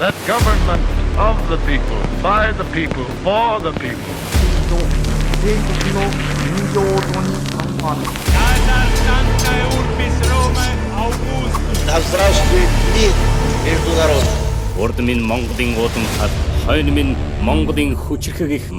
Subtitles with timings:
[0.00, 0.81] That government
[1.17, 4.13] of the people, by the people, for the people.
[5.41, 7.95] 全国の民情党に参加
[8.31, 11.59] Гражданская урпись Ромы Аугуст.
[11.87, 13.11] Да здравствует мир
[13.65, 14.39] между народами.
[14.79, 16.31] Урд минь Монголын уудам хад,
[16.65, 18.71] хойно минь Монголын хүчрхэг их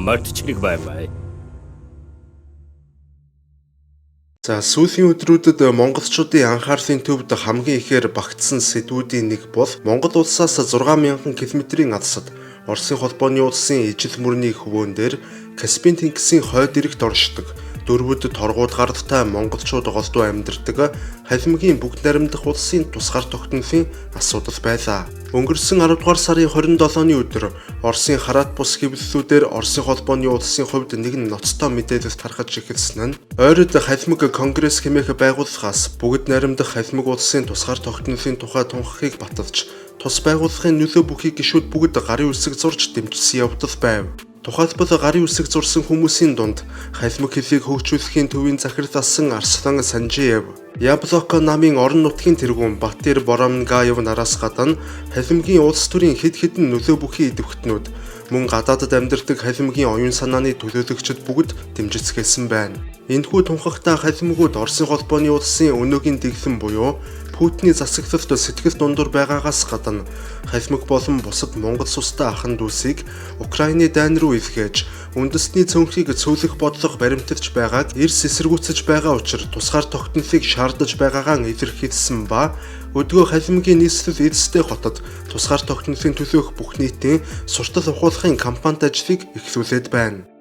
[4.42, 11.38] За сүүлийн өдрүүдэд монголчуудын анхаарлын төвд хамгийн ихээр багтсан сэдвүүдийн нэг бол Монгол улсаас 6000
[11.38, 12.26] км-ийн алсад
[12.66, 15.22] Оросын холбооны улсын ижил мөрний хөвөөн дээр
[15.54, 17.54] Каспийн тэнгисийн хойд эрэгт оршдог
[17.86, 20.90] дөрвөд торгууд гардтай монголчууд голдуу амьдардаг
[21.30, 23.86] халимгийн бүгд найрамдах улсын тусгаар тогтнолын
[24.18, 25.06] асуудал байлаа.
[25.32, 27.44] Өнгөрсөн 10 дугаар сарын 27-ны өдөр
[27.80, 33.72] Оросын хараат бус хэвлэлүүдээр Оросын холбооны улсын хувьд нэгэн ноцтой мэдээлэл тархаж эхэлсэн нь ойрод
[33.72, 40.76] халимаг конгресс хэмээх байгууллагаас бүгд найрамдах халимаг улсын тусгаар тогтнолын тухай тунхаглахыг баталж тус байгууллагын
[40.76, 44.31] нөлөө бүхий гишүүд бүгд гарын үсэг зурж дэмжсэн явдал байв.
[44.42, 50.42] Тухайлбал гарын үсэг зурсан хүмүүсийн дунд халимаг хэлийг хөгжүүлэхийн төвийн захирал асан Арслан Санжиев,
[50.82, 54.74] Яблоко намын орон нутгийн тэргүүн Батэр Боромгаев нараас гадна
[55.14, 57.86] халимгийн улс төрийн хэд хэдэн нөлөө бүхий идэвхтнүүд
[58.34, 62.82] мөн гадаадд амьдардаг халимгийн оюун санааны төлөөлөгчд бүгд дэмжицгээсэн байна.
[63.06, 66.98] Энэхүү тунхагтай халимгууд Оросын холбооны улсын өнөөгийн дэглэм буюу
[67.32, 70.04] Путиний засаглалт сэтгэл дундуур байгаагаас гадна
[70.46, 73.04] халимаг болон бусад Монгол сустай ахын дүүсийг
[73.40, 79.86] Украины дайн руу илгээж үндэсний цөөнхийг цөөлөх бодлого баримталж байгааг эрс эсэргүүцэж байгаа учраас тусгаар
[79.88, 82.56] тогтнолыг шаардаж байгаагаа илэрхийлсэн ба
[82.92, 85.00] өдгөө халимгийн нийслэл эзэстэй хотод
[85.32, 90.31] тусгаар тогтнолын төлөөх бүх нийтийн суртал ухуулахын кампанит ажлыг эхлүүлээд байна.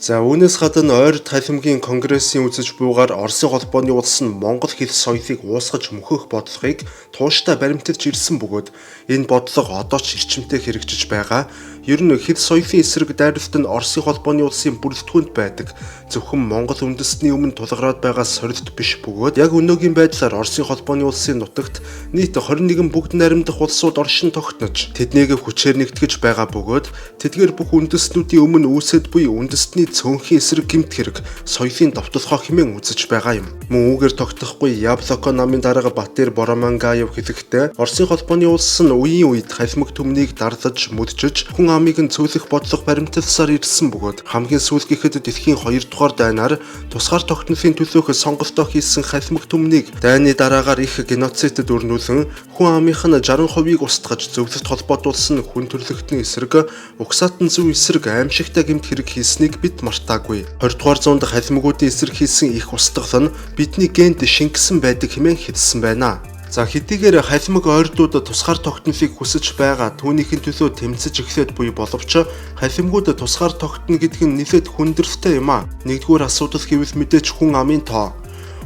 [0.00, 5.44] За үүнээс гадна ойрд халимгийн конгрессийн үзэж буугаар Оросын холбооны улс нь Монгол хэл соёлыг
[5.44, 8.72] уусгаж мөхөх бодлогыг тууштай баримталж ирсэн бөгөөд
[9.12, 11.52] энэ бодлого одоо ч эрчимтэй хэрэгжиж байгаа.
[11.88, 15.72] Ер нь хэл соёлын эсрэг дайралт нь Оросын холбооны улсын бүрэлдэхүүнд байдаг.
[16.12, 21.40] Зөвхөн Монгол үндэстний өмнө тулгараад байгаа сорилт биш бөгөөд яг өнөөгийн байдлаар Оросын холбооны улсын
[21.40, 21.80] нутагт
[22.12, 28.44] нийт 21 бүгд найрамдах улсууд оршин тогтнож тэднийг хүчээр нэгтгэж байгаа бөгөөд тэдгээр бүх үндэстнүүдийн
[28.44, 31.16] өмнө үүсэт буй үндэстний цөөнхийн эсрэг гэмт хэрэг
[31.48, 33.48] соёлын довтолгоо хэмээн үзэж байгаа юм.
[33.72, 39.48] Мөн үүгээр тогтохгүй Яблоко намын дарга Батэр Боромангаев хэлэхдээ Оросын холбооны улс нь үеийн үед
[39.48, 45.58] халимаг төмнийг дарлаж мүдчиж хүн амыг нь цөөлөх бодлого баримталсаар ирсэн бөгөөд хамгийн сүүлгийхэд дэлхийн
[45.58, 46.58] 2 дугаар дайнаар
[46.90, 53.16] тусгаар тогтнолын төлөөх сонголтоо хийсэн халимаг төмнийг дайны дараагаар их геноцидд өрнүүлэн хүн амынх нь
[53.16, 59.80] 60%-ийг устгаж зөвлөлт холбоотуулсан хүн төрлөختний эсрэг угсаатан зөв эсрэг аимшигтай гэмт хэрэг хийснийг бид
[59.86, 60.44] мартаагүй.
[60.60, 65.80] 20 дугаар зуунд халимгуудын эсрэг хийсэн их устгал нь бидний генд шингэсэн байдаг хэмээн хэлсэн
[65.80, 66.20] байна.
[66.50, 72.26] За хэдийгээр халимаг ойрдууд тусгаар тогтнолыг хүсэж байгаа түүнийхэн төлөө тэмцэж эхлээд буй боловч
[72.58, 75.70] халимгууд тусгаар тогтно гэдэг нь нэлээд хүндрэлтэй юм а.
[75.86, 78.10] Нэгдүгээр асуудал гэвэл мэдээч хүн амын тоо.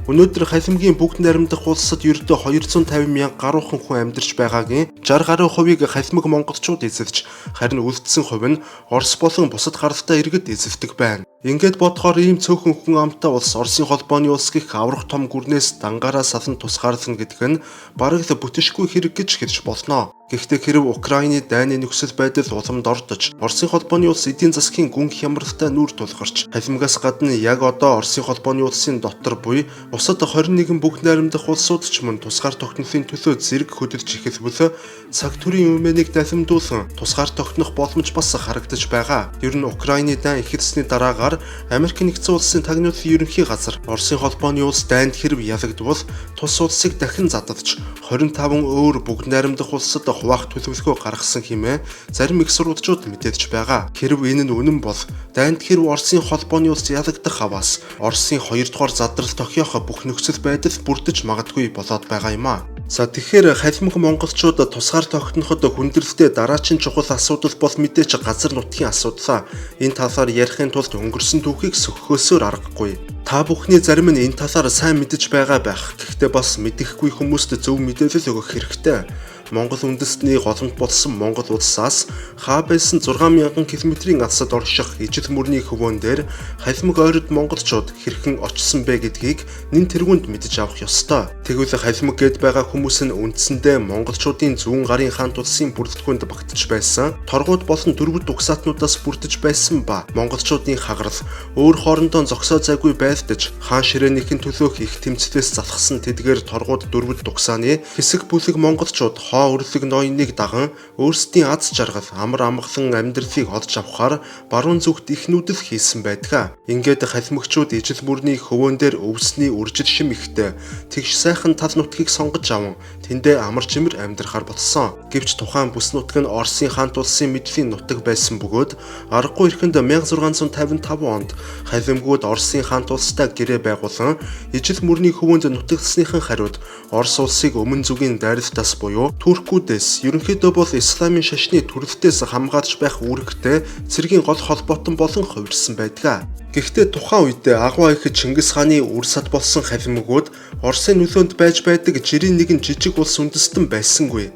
[0.04, 5.81] Өнөөдөр халимгийн бүгд найрамдах улсад ердөө 250 мянга гаруйхан хүн амьдарч байгаагийн 60 гаруй хувийг
[5.88, 7.25] халимаг монголчууд эзэлж
[7.56, 8.60] харин үлдсэн хувь нь
[8.93, 11.25] Орос болон бусад гаралтай иргэд эзэлдэг байна.
[11.41, 16.20] Ингээд бодохоор ийм цөөхөн хүн амтай улс Оросын холбооны улс гих аврах том гүрнээс дангаараа
[16.20, 17.60] салан тусгаарлана гэдэг нь
[17.97, 20.12] бараг л бүтэмшгүй хэрэг гэж хэлж болно.
[20.24, 25.68] Гэхдээ хэрв Украины дайны нөхцөл байдал уламд ордож Оросын холбооны улс эдийн засгийн гүн хямралтай
[25.68, 31.44] нүүр тулгарч халимгаас гадна яг одоо Оросын холбооны улсын дотор буй бусад 21 бүгд найрамдах
[31.44, 34.72] улсууд ч мөн тусгаар тогтнолын төлөө зэрэг хөдөлж эхэлбэл
[35.12, 39.28] цаг төрийн юмэнийг далимдуулан тусгаар тогтнох боломж бас харагдаж байгаа.
[39.44, 41.36] Ер нь Украины дайн эхэлсний дараагаар
[41.68, 46.00] Америк нэгдсэн улсын тагнуулын ерөнхий газар Оросын холбооны улс дайнд хэрв ялагдвал
[46.32, 47.76] тус улсыг дахин задалж
[48.08, 53.91] 25 өөр бүгд найрамдах улсад хуваах төлөвлөгөө гаргасан хэмээн зарим их сурвалжууд мэдээж байгаа.
[53.98, 54.98] Хэрв энэ нь үнэн бол
[55.34, 60.76] дайнд хэрв Оросын холбооны улс ялагдах аваас Оросын 2 дугаар задрал тохиох бүх нөхцөл байдал
[60.86, 62.62] бүрдэж магадгүй болоод байгаа юм а.
[62.84, 69.49] За тэгэхээр халимаг монголчууд тусгаар тогтноход хүндрэлтэй дараачин чухал асуудал бол мэдээч газар нутгийн асуудал.
[69.81, 73.00] Энэ талаар ярихын тулд өнгөрсөн түүхийг сөхөхөөсөөр аргагүй.
[73.25, 75.96] Та бүхний зарим нь энэ талаар сайн мэдэж байгаа байх.
[75.96, 79.08] Гэхдээ бас мэдэхгүй хүмүүст зөв мэдээлэл өгөх хэрэгтэй.
[79.50, 82.06] Монгол үндэстний голомт болсон Монгол улсаас
[82.38, 86.25] хаа байсан 6000 км-ийн алсад орших ижил мөрний хөвөн дээр
[86.62, 91.29] халимаг ойрод монголчууд хэрхэн очсон бэ гэдгийг нэн тэргуунд мэдэж авах ёстой.
[91.44, 97.12] Тэгвэл халимаг гээд байгаа хүмүүс нь үндсэндээ монголчуудын зүүн гарын хаант улсын бүрэлдэхүүнд багтж байсан
[97.29, 101.19] торгууд болон дөрвөд угсаатнуудаас бүрдэж байсан ба монголчуудын хагарал
[101.56, 107.82] өөр хоорондоо зогсоо зайгүй байлдаж хаан ширээнийхэн төлөөх их тэмцлээс залхсан тэдгээр торгууд дөрвөд угсааны
[107.97, 114.22] хэсэг бүлэг монголчууд тоо өрлөг ноёныг даган өөрсдийн аз жаргал амар амгалан амьдралыг олж авахаар
[114.46, 116.54] баруун зүгт их нүдэл хийсэн байдаг.
[116.70, 120.54] Ингээд халимгчууд ижил мөрний хөвөн дээр өвсний үржил шим ихтэй
[120.86, 124.94] тэгш сайхан тал нутгийг сонгож аван тэндээ амар чимэр амьдрахаар болсон.
[125.10, 128.78] Гэвч тухайн бүс нутаг нь Оросын хаант улсын мэдлийн нутаг байсан бөгөөд
[129.10, 131.34] аргагүй ихэнд 1655 онд
[131.66, 134.14] халимгууд Оросын хаант улстай гэрээ байгуулан
[134.54, 136.62] ижил мөрний хөвөнд нутагсныхан хариуд
[136.94, 143.65] Орос улсыг өмнө зүгийн дайралтаас буюу Туркүүдээс ерөнхийдөө бол исламын шашны төрөлтөөс хамгаалж байх үүрэгтэй
[143.88, 146.29] цэргийн гол холбоотон болон хувирсан байдаг.
[146.53, 150.29] Гэхдээ тухайн үед агуу их Чингис хааны үр сад болсон халимгууд
[150.61, 154.29] Оросын нөлөөнд байж байдаг жирийн нэгэн жижиг улс үндэстэн байсангүй.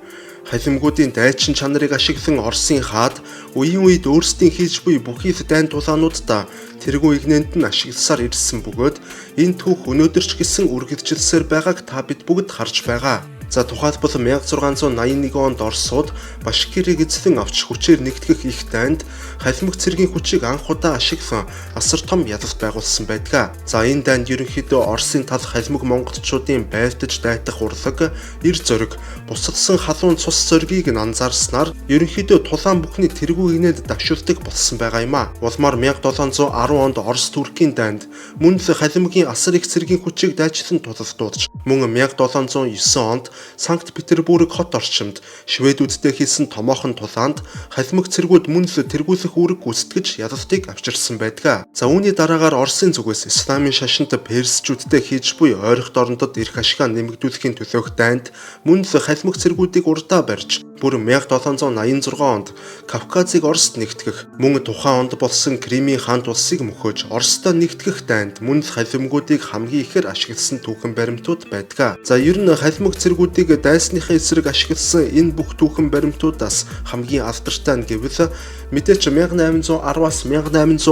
[0.49, 3.21] Халимгуудын дайчин чанарыг ашиглан Оросын хаад
[3.53, 6.49] үеийн үед өөрсдийн хийж буй бүхий дайн тулаануудаа
[6.81, 8.97] тэргүй игнэнд нь ашигласаар ирсэн бөгөөд
[9.37, 13.21] энэ түүх өнөөдөр ч гэсэн үргэлжилсээр байгааг та бид бүгд харж байгаа.
[13.51, 16.13] За тухайлбал 1681 онд Оросууд
[16.45, 19.09] Башкирыг эзлэн авч хүчээр нэгтгэх их дайнд
[19.41, 23.57] халимаг цэргийн хүчийг анх удаа ашиглан асар том ялалт байгуулсан байдаг.
[23.65, 28.13] За энэ дайнд ерөнхийдөө Оросын тал халимаг монголчуудын байлдаж дайтах урлаг,
[28.45, 34.77] эр зориг, бусадсан халуун цус зоригийг нь анзаарснаар ерөнхийдөө тулаан бүхний тэргүй гинэд давшилдаг болсон
[34.77, 35.33] байгаа юм а.
[35.41, 38.05] Улмаар 1710 онд Орос Туркийн дайнд
[38.37, 44.75] мөн л халимгийн асар их цэргийн хүчийг дайчлан тулалдуулж мөн 1709 онд Санкт Петербург хот
[44.75, 51.67] орчимд шведүүдтэй хийсэн томоохон тулаанд халимаг цэргүүд мөн л тэргүүлэх үүрэг гүйцэтгэж ялалтыг авчирсан байдаг.
[51.75, 57.59] За үүний дараагаар Оросын зүгээс исламын шашинт персчүүдтэй хийж буй ойрох дорнодод эрх ашгаа нэмэгдүүлэхийн
[57.59, 58.31] төлөөх дайнд
[58.65, 62.55] мөн л халимаг цэргүүдийг урдаа барьж бүр 1786 онд
[62.87, 68.63] Кавказыг Оросд нэгтгэх мөн тухайн онд болсон Кримийн хаант улсыг мөхөж Оростой нэгтгэх дайнд мөн
[68.63, 71.99] л халимгуудыг хамгийн ихээр ашигласан түүхэн баримтууд байдаг.
[72.07, 72.95] За ер нь халимаг
[73.29, 78.33] цэргүүдийг дайсныхаа эсрэг ашигласан энэ бүх түүхэн баримтуудаас хамгийн алдартай нь гэвэл
[78.73, 80.89] мэдээч 1810-аас 1814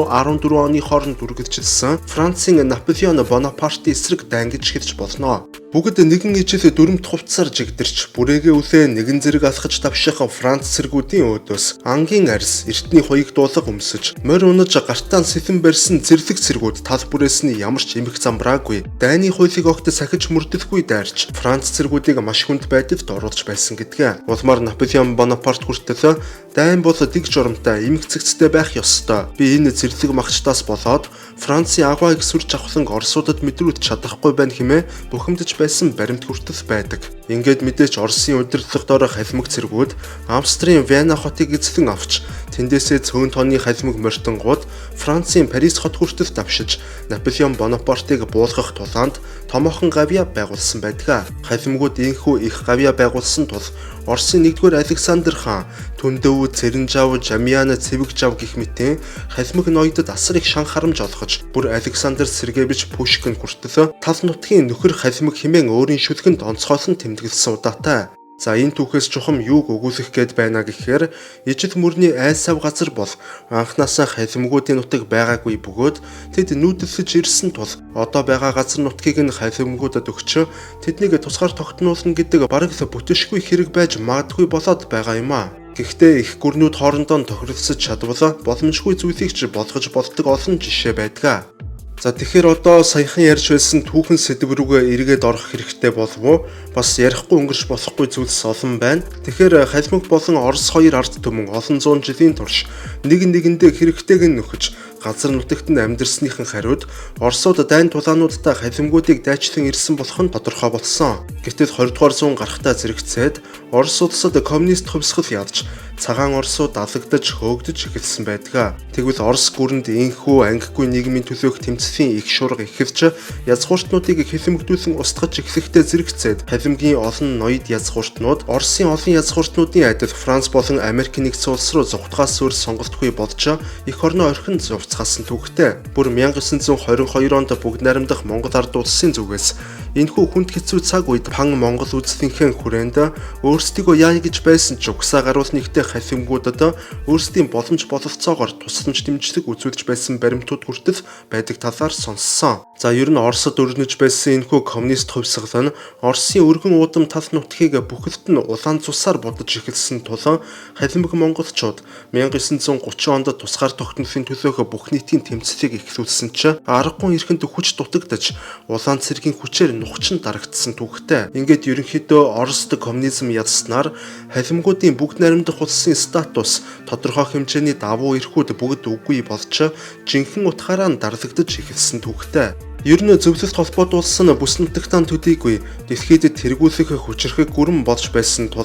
[0.52, 5.48] оны хооронд үргэлжилсэн Францын Наполеон Бонапартын эсрэг дайн гэж хэлж болно.
[5.66, 11.82] Бүгд нэгэн ижил дүрмт хувцсаар жигдэрч бүрээгээ үлээ нэгэн зэрэг алхаж давших Франц цэргүүдийн өөдөөс
[11.82, 17.50] ангийн арьс эртний хуйг дуулга өмсөж морь унаж гартаан сэхэн барьсан зэрлэг цэргүүд тал бүрээс
[17.50, 22.70] нь ямар ч эмх замбраагүй дайны хуулийг огт сахиж мөрдөлгүй дайрч Франц цэргүүдийг маш хүнд
[22.70, 24.30] байдалд оруулж байсан гэдгээ.
[24.30, 26.22] Улмаар Наполеон Бонапарт хүртэл
[26.54, 29.28] дайн бол дэг журамтай эмх цэгцтэй байх ёстой.
[29.34, 35.52] Би энэ зэрлэг магчтаас болоод Францын агуайг сүрж авахлан Оросуудад мэдрүүлж чадахгүй байна хэмээн бухимдаж
[35.58, 37.00] байсан баримт хүртэл байдаг.
[37.32, 39.96] Ингээд мэдээч Оросын удирдлага доор халимаг цэргүүд
[40.28, 42.22] Австрийн Вена хотыг эзлэн авч
[42.54, 44.62] тэндээсээ цөөн тооны халимаг мортонгууд
[44.96, 49.20] Францын Парис хот хүртэл давшиж Наполеон Бонапартыг буулгах тулаанд
[49.50, 51.28] томоохон гавья байгуулсан байдаг.
[51.44, 53.62] Халимгууд ийхүү их гавья байгуулсан тул
[54.06, 55.66] Оросын 1-р Александр хаан
[55.98, 58.98] Түндэв, Цэрэнжав, Жамиан, Цэвэгжав гэх мэтийн
[59.28, 64.94] халимаг ноёдод асар их шан харамж олгож бүр Александр Сергеевич Пушкин хүртэл тал нутгийн нөхөр
[64.94, 68.08] халимаг хэмээн өөрийн шүлгэнд онцгойлон тэмдэглэсэн удаатай.
[68.36, 71.08] За энэ түүхээс чухам юуг өгүүлэх гээд байна гэхээр
[71.48, 73.08] ижил мөрний айсав газар бол
[73.48, 75.96] анхнаасаа халимгуудын нутаг байгаагүй бөгөөд
[76.36, 80.44] тэд нүүдэлж ирсэн тул одоо байгаа газар нутгийг нь халимгуудад өгч
[80.84, 85.48] тэднийг тусгаар тогтнуулна гэдэг бараг л бүтэшгүй хэрэг байж магадгүй болоод байгаа юм а.
[85.76, 91.55] Гэхдээ их гүрнүүд хоорондоо тохиролцож чадвал боломжгүй зүйлийг ч болгож болдог олон жишээ байдаг.
[91.96, 96.44] За тэгэхээр одоо саяхан ярьж байсан түүхэн сэдв рүүгээ эргээд орох хэрэгтэй болов уу?
[96.76, 99.00] Бас ярихгүй өнгөрч болохгүй зүйлс олон байна.
[99.24, 102.68] Тэгэхээр халимаг болон Орос хоёр ард түмэн олон зуун жилийн турш
[103.00, 106.84] нэг нэгэндээ хэрэгтэйг нь нөхөж газар нутагт нь амьдэрснийхэн хариуд
[107.16, 111.24] Оросууд дайн тулаануудтай халимгуудыг дайчлан ирсэн болох нь тодорхой болсон.
[111.48, 113.40] Гэтэл 20 дугаар зуун гарахтаа зэрэгцээд
[113.72, 115.64] Орос улсад коммунист хувьсгал ядж
[115.96, 118.76] цагаан Оросууд алагдаж хөөгдөж эхэлсэн байдаг.
[118.92, 123.16] Тэгвэл Орос гүрэнд инхүү ангигүй нийгмийн төлөөх тэмцлийн их шуурга эхэлж
[123.48, 130.78] язгууртнуудыг хилэмгдүүлэн устгаж эхлэхдээ зэрэгцээд халимгийн олон ноёд язгууртнууд Оросын олон язгууртнуудын адил Франц болон
[130.78, 133.40] Америк нэгдсэн улс руу зүгтгаас өөр сонголтгүй болж
[133.88, 135.80] эх орноо орхин зувцгаасан түүхтэй.
[135.96, 139.56] Бүр 1922 онд бүгд найрамдах Монгол ард улсын зүгээс
[139.96, 145.24] Энэхүү хүнд хэцүү цаг үед пан Монгол үзлийнхээ хүрээнд өөрсдийгөө яа гэж байсан ч угсаа
[145.24, 146.76] гаруул нэгтэй халимгуудад
[147.08, 151.00] өөрсдийн боломж бололцоогоор тусламж дэмжлэг үзүүлж байсан баримтууд хүртэл
[151.32, 152.60] байдаг талаар сонссон.
[152.76, 155.74] За ер нь Оросд өрнөж байсан энэхүү коммунист хувьсгал нь
[156.04, 160.44] Оросын өргөн уудам тал нутгийг бүхэлд нь улаан цусаар будаж эхэлсэн тул
[160.76, 161.80] халимг монголчууд
[162.12, 162.84] 1930
[163.16, 168.36] онд тусгаар тогтнолын төлөөх бүх нийтийн тэмцлийг эхлүүлсэн ч аргагүй эрхэнд хүч дутагдж
[168.68, 171.30] улаан цэргийн хүчээр нухчин дарагдсан түүхтэй.
[171.38, 173.94] Ингээд ерөнхийдөө Оросд коммунизм ядснаар
[174.34, 179.70] халимгуудын бүгд найрамдах улсын статус тодорхой хэмжээний давуу эрхүүд бүгд үгүй болж
[180.02, 182.75] жинхэнэ утгаараа нь дарлагдаж эхэлсэн түүхтэй.
[182.86, 185.58] Ер нь зөвлөлт холбоотуулсан бүс нутагтаа төдийгүй
[185.90, 188.62] дэлхийд тэргүүлэх хүчрхэг гүрэн болж байсан тул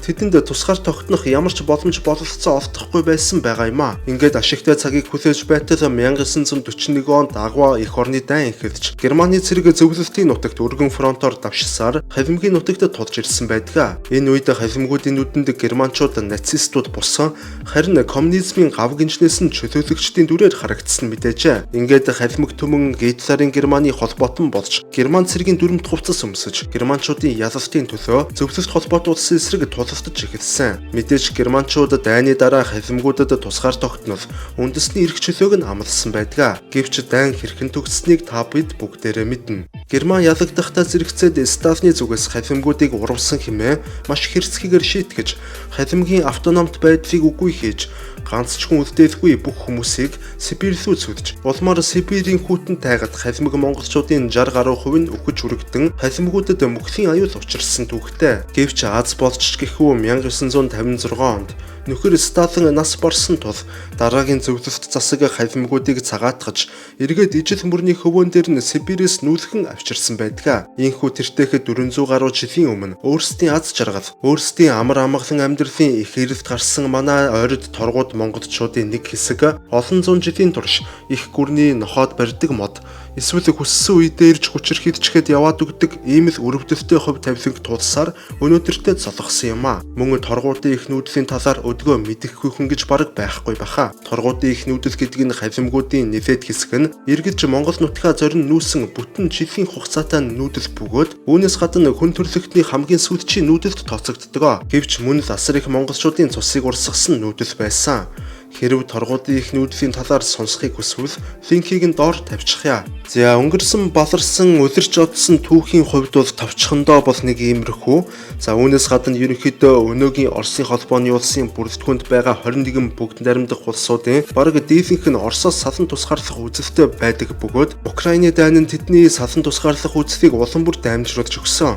[0.00, 4.00] тэдэнд тусгаар тогтнох ямар ч боломж бололцоо олдохгүй байсан байгаа юм а.
[4.08, 10.32] Ингээд ашигтай цагийг хүлээж байтал 1941 онд Агва их орны дайн эхэлж Германы цэрэг зөвлөлтийн
[10.32, 14.00] нутагт өргөн фронтоор давшсаар халимгийн нутагт тулж ирсэн байдаг.
[14.08, 17.36] Энэ үед халимгуудын нүдэнд германчууд нацистууд бусан
[17.68, 21.76] харин коммунизмын гав гинжнээс нь чөлөөлөгчдийн дүрээр харагдсан мэдээжээ.
[21.76, 28.30] Ингээд халимг төмөн Гитлерийн Германы холбоотон болж Герман цэргийн дүрмд хувцас өмсөж Германчуудын ялалтын төлөө
[28.38, 30.94] зөвлөлт холбоотуулсан эсрэг тулалдаж эхэлсэн.
[30.94, 34.22] Мэдээж Германчууд дайны дараа халимгуудад тусгаар тогтнол
[34.62, 36.62] үндэсний эрх чөлөөг нь амласан байдаг.
[36.70, 39.66] Гэвч дайн хэрхэн төгсснийг та бид бүгдээрээ мэднэ.
[39.90, 45.34] Герман ялагдахтаа зэрэгцээд Сталины зүгээс халимгуудыг урвсан хэмээн маш хэрцгийгээр шийтгэж
[45.74, 47.90] халимгийн автономт байдлыг үгүй хийж
[48.28, 54.76] ганцчхан үлдээхгүй бүх хүмүүсийг Сибирь рүү цүдж улмаар Сибирийн хүйтэн тайгад халимг монголчуудын 60 гаруй
[54.76, 58.44] хувь нь өгөж үрэгдэн халимгуудад мөхлийн аюул учирсан түүхтэй.
[58.52, 61.56] Гэвч Аз болч гэхүү 1956 онд
[61.88, 63.56] нөхөр Сталин нас барсан тул
[63.96, 66.68] дараагийн зөвлөлт засаг халимгуудыг цагаатгаж
[67.00, 70.68] эргээд ижил мөрний хөвөн дээр нь Сибирээс нүүлхэн авчирсан байдаг.
[70.76, 76.44] Ийхүү тэртээхэд 400 гаруй жилийн өмнө өөрсдийн аз жаргал, өөрсдийн амар амгалан амьдралын их эрэлт
[76.44, 82.50] гарсан манай ойрд торгууд монголчуудын нэг хэсэг олон зуун жилийн турш их гүрний нохоод барьдаг
[82.50, 82.82] мод
[83.18, 89.58] эсвэл хүссэн үедээ ирж хүчрхийдчихэд яваад өгдөг ийм л өрөвдөлтөй хувь тавиланг тулсаар өнөөдөртөө золгосон
[89.58, 89.82] юм а.
[89.98, 93.90] Мөн торгуудын их нүүдлийн талаар өдгөө мэдэхгүй хүн гэж бараг байхгүй баха.
[94.06, 99.28] Торгуудын их нүүдэл гэдэг нь халимгуудын нэлээд хэсэг нь эргэлж Монгол нутгаа зорин нүүсэн бүтэн
[99.34, 104.64] жилийн хугацаатай нүүдэл бөгөөд үүнээс гадна хүн төрлөختний хамгийн сүүлчийн нүүдэлд тооцогддог.
[104.70, 108.06] Гэвч мөн л асар их монголчуудын цусыг урсгасан нүүдэл байсан.
[108.48, 112.82] Хэрв торгуудын их нүүдлийн талаар сонсохыг хүсвэл линкийг нь доор тавьчихъя.
[113.06, 117.98] За өнгөрсөн баларсан улирч одсон түүхийн хувьд бол товчхондоо бол нэг иймэрхүү.
[118.40, 124.58] За үүнээс гадна ерөнхийдөө өнөөгийн Оросын холбооны улсын бүрэлдэхүүнд байгаа 21 бүгд найрамдах улсуудын бараг
[124.64, 130.34] дийлэнх нь Оросоос салан тусгаарлах үзэлтэй байдаг бөгөөд Украины дайн нь тэдний салан тусгаарлах үзлийг
[130.34, 131.76] улам бүр даймжруулж өгсөн.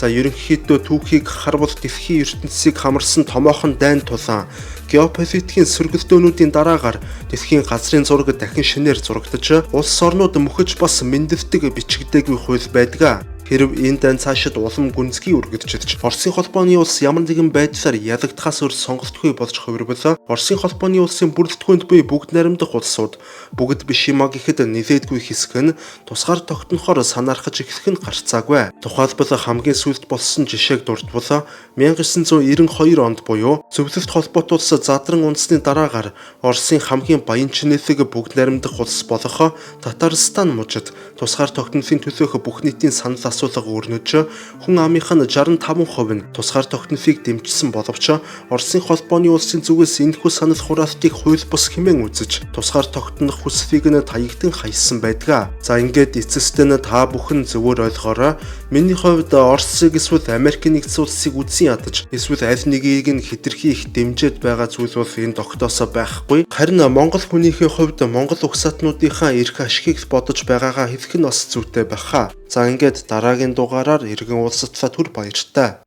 [0.00, 4.48] За ерөнхийдөө түүхийг харвал дэлхийн ертөнцийг хамарсан томоохон дайн тулаан
[4.88, 6.96] геополитикийн сөргөлдөөнүүдийн дараагаар
[7.28, 13.28] дэлхийн газрын зураг дахин шинээр зурагдаж улс орнууд мөхөж бас мэндэлдэг бичигдээгүй хууль байдаг.
[13.50, 18.70] Хэрв энэ дан цаашид улам гүнзгий үргэлжлэж Оросын холбооны улс ямар нэгэн байдлаар ялагдахаас өөр
[18.70, 23.18] сонголтгүй болж хувирвал Оросын холбооны улсын бүрэлдэхүүнд буй бүгд найрамдах улсууд
[23.58, 25.74] бүгд биш юма гэхэд нилээдгүй хэсэг нь
[26.06, 28.70] тусгаар тогтнохоор санаархаж эхлэх нь гарцаагүй.
[28.78, 31.42] Тухайлбал хамгийн сүүлд болсон жишээг дурдвал
[31.74, 39.02] 1992 онд буюу зөвлөлт холбоотуулсан задран үндэсний дараагаар Оросын хамгийн баян чинэлэг бүгд найрамдах улс
[39.02, 44.08] болох Татарстан мужид тусгаар тогтнолын төлөөх бүх нийтийн санал асуулга өрнөж
[44.60, 48.20] хүн амынх нь 65% нь тусгаар тогтнолыг дэмжсэн боловч
[48.52, 53.96] Оросын холбооны улсын зүгээс энэхүү санал хураалтыг хууль бус хэмээн үзэж тусгаар тогтнох хүслийг нь
[54.04, 55.48] таягдан хайсан байдаг.
[55.64, 58.36] За ингээд эцэстээ нь та бүхэн зөвөр ойлгоорой.
[58.68, 63.88] Миний хувьд Оросыг эсвэл Америк нэгдсэн улсыг үзэн ядаж эсвэл аль нэгийг нь хэтэрхий их
[63.88, 66.44] дэмжиж байгаа зүйл бол энэ тогтоосоо байхгүй.
[66.50, 72.34] Харин Монгол хүнийхээ хувьд Монгол угсаатнуудынхаа эрх ашигыг бодож байгаагаа нь бас зүйтэй байх.
[72.50, 75.78] За ингээд дараагийн дугаараар иргэн улсатлаа түр баяртай.